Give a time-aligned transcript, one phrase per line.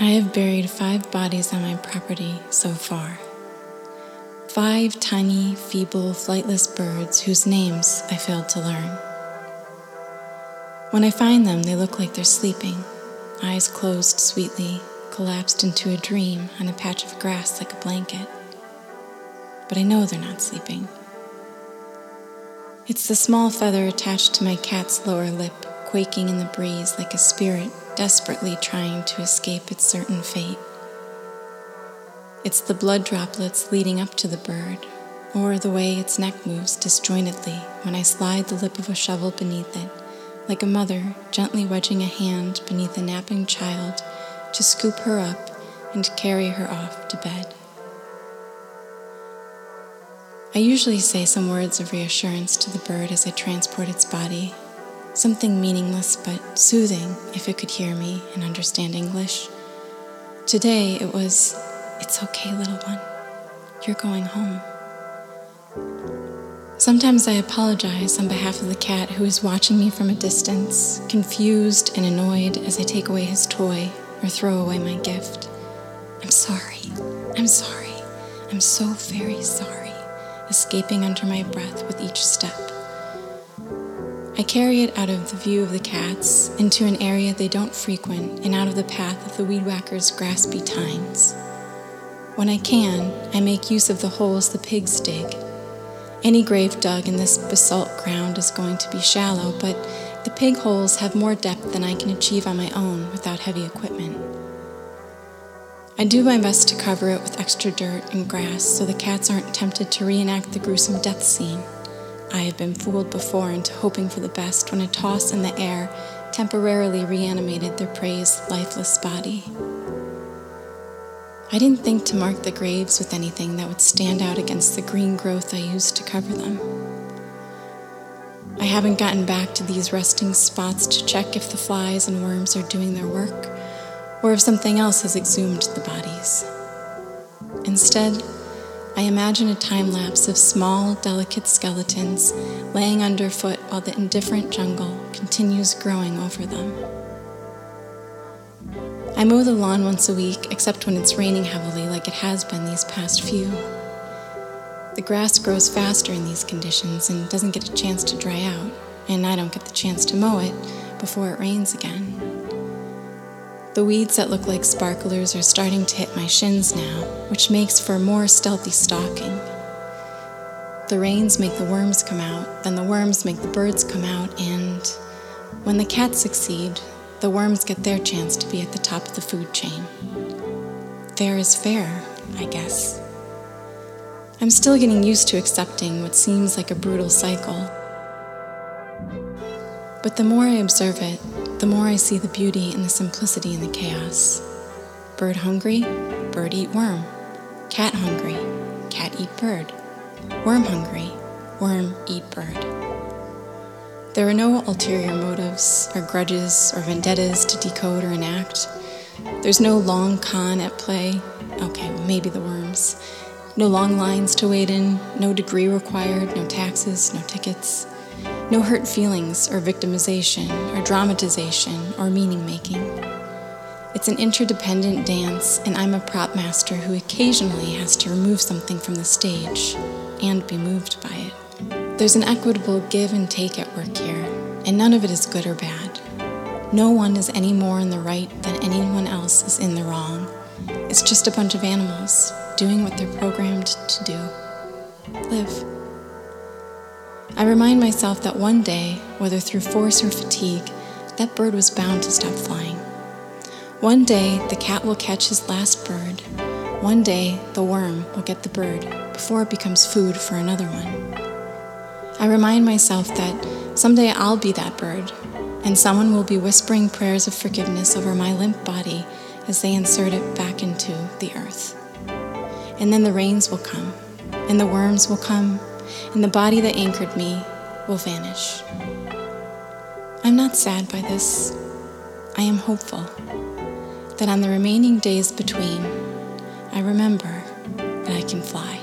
[0.00, 3.18] I have buried five bodies on my property so far.
[4.48, 8.98] Five tiny, feeble, flightless birds whose names I failed to learn.
[10.92, 12.76] When I find them, they look like they're sleeping,
[13.42, 18.26] eyes closed sweetly, collapsed into a dream on a patch of grass like a blanket.
[19.68, 20.88] But I know they're not sleeping.
[22.86, 27.12] It's the small feather attached to my cat's lower lip, quaking in the breeze like
[27.12, 30.58] a spirit desperately trying to escape its certain fate.
[32.44, 34.78] It's the blood droplets leading up to the bird,
[35.34, 39.30] or the way its neck moves disjointedly when I slide the lip of a shovel
[39.30, 39.90] beneath it,
[40.48, 44.02] like a mother gently wedging a hand beneath a napping child
[44.52, 45.50] to scoop her up
[45.94, 47.54] and carry her off to bed.
[50.54, 54.52] I usually say some words of reassurance to the bird as I transport its body,
[55.14, 59.48] something meaningless but soothing if it could hear me and understand English.
[60.46, 61.54] Today it was,
[62.00, 63.00] It's okay, little one.
[63.86, 64.60] You're going home.
[66.78, 71.00] Sometimes I apologize on behalf of the cat who is watching me from a distance,
[71.08, 73.90] confused and annoyed as I take away his toy
[74.22, 75.48] or throw away my gift.
[76.22, 76.90] I'm sorry.
[77.36, 77.92] I'm sorry.
[78.50, 79.92] I'm so very sorry,
[80.50, 82.81] escaping under my breath with each step.
[84.42, 87.72] I carry it out of the view of the cats into an area they don't
[87.72, 91.32] frequent and out of the path of the weed whacker's graspy tines.
[92.34, 95.32] When I can, I make use of the holes the pigs dig.
[96.24, 99.76] Any grave dug in this basalt ground is going to be shallow, but
[100.24, 103.64] the pig holes have more depth than I can achieve on my own without heavy
[103.64, 104.16] equipment.
[106.00, 109.30] I do my best to cover it with extra dirt and grass so the cats
[109.30, 111.62] aren't tempted to reenact the gruesome death scene.
[112.32, 115.56] I have been fooled before into hoping for the best when a toss in the
[115.58, 115.90] air
[116.32, 119.44] temporarily reanimated their prey's lifeless body.
[121.52, 124.80] I didn't think to mark the graves with anything that would stand out against the
[124.80, 126.58] green growth I used to cover them.
[128.58, 132.56] I haven't gotten back to these resting spots to check if the flies and worms
[132.56, 133.50] are doing their work
[134.22, 136.46] or if something else has exhumed the bodies.
[137.66, 138.22] Instead,
[138.94, 142.32] I imagine a time lapse of small, delicate skeletons
[142.74, 146.74] laying underfoot while the indifferent jungle continues growing over them.
[149.16, 152.44] I mow the lawn once a week, except when it's raining heavily, like it has
[152.44, 153.46] been these past few.
[154.94, 158.70] The grass grows faster in these conditions and doesn't get a chance to dry out,
[159.08, 160.54] and I don't get the chance to mow it
[160.98, 162.11] before it rains again.
[163.74, 167.80] The weeds that look like sparklers are starting to hit my shins now, which makes
[167.80, 169.34] for more stealthy stalking.
[170.88, 174.38] The rains make the worms come out, then the worms make the birds come out,
[174.38, 174.86] and
[175.64, 176.80] when the cats succeed,
[177.20, 179.84] the worms get their chance to be at the top of the food chain.
[181.16, 182.04] Fair is fair,
[182.36, 183.00] I guess.
[184.42, 187.70] I'm still getting used to accepting what seems like a brutal cycle.
[190.02, 191.20] But the more I observe it,
[191.62, 194.42] the more I see the beauty and the simplicity in the chaos.
[195.16, 195.82] Bird hungry,
[196.32, 197.04] bird eat worm.
[197.70, 198.36] Cat hungry,
[198.90, 199.72] cat eat bird.
[200.44, 201.12] Worm hungry,
[201.60, 202.56] worm eat bird.
[204.14, 208.66] There are no ulterior motives, or grudges, or vendettas to decode or enact.
[209.44, 211.20] There's no long con at play.
[211.60, 213.00] Okay, well, maybe the worms.
[213.56, 217.86] No long lines to wait in, no degree required, no taxes, no tickets.
[218.52, 220.46] No hurt feelings or victimization
[220.76, 222.82] or dramatization or meaning making.
[223.94, 228.78] It's an interdependent dance, and I'm a prop master who occasionally has to remove something
[228.78, 229.74] from the stage
[230.22, 231.96] and be moved by it.
[231.96, 234.26] There's an equitable give and take at work here,
[234.66, 235.98] and none of it is good or bad.
[236.74, 240.28] No one is any more in the right than anyone else is in the wrong.
[240.68, 244.18] It's just a bunch of animals doing what they're programmed to do
[245.30, 245.71] live.
[247.42, 250.70] I remind myself that one day, whether through force or fatigue,
[251.16, 252.76] that bird was bound to stop flying.
[253.80, 256.20] One day, the cat will catch his last bird.
[256.84, 262.14] One day, the worm will get the bird before it becomes food for another one.
[262.20, 265.10] I remind myself that someday I'll be that bird,
[265.64, 269.04] and someone will be whispering prayers of forgiveness over my limp body
[269.48, 271.74] as they insert it back into the earth.
[272.78, 273.92] And then the rains will come,
[274.32, 275.58] and the worms will come,
[276.14, 277.42] and the body that anchored me
[277.88, 278.62] will vanish.
[280.24, 281.56] I'm not sad by this.
[282.36, 283.04] I am hopeful
[284.18, 285.84] that on the remaining days between,
[286.72, 287.42] I remember
[287.76, 288.78] that I can fly.